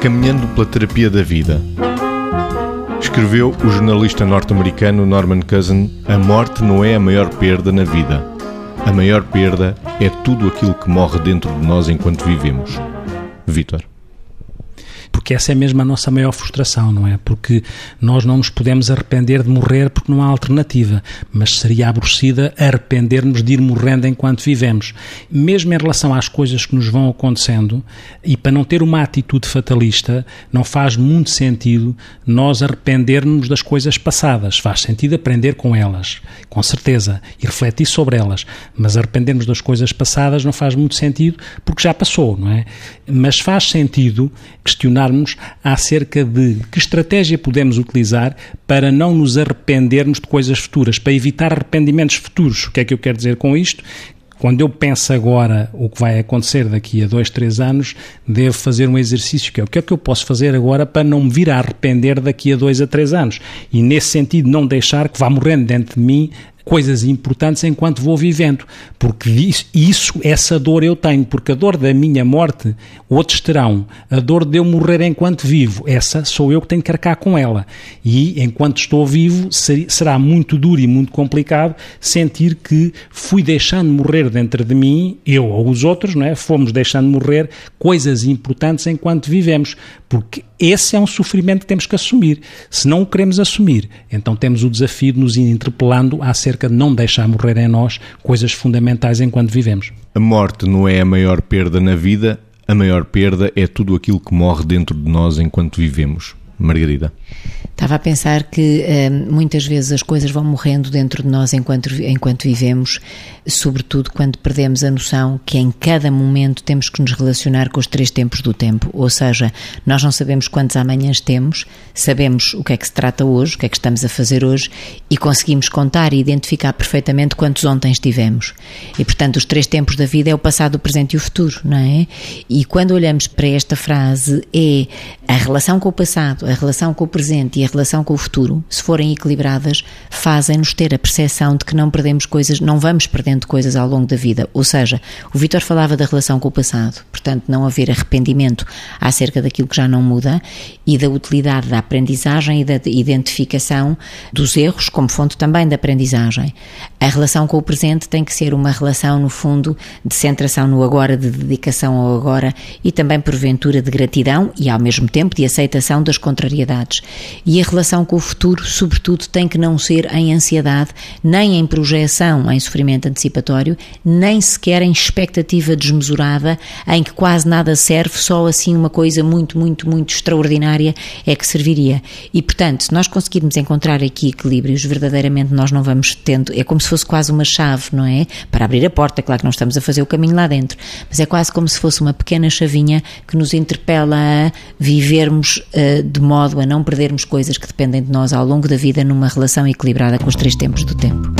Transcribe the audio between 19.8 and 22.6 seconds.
porque não há alternativa, mas seria aborrecida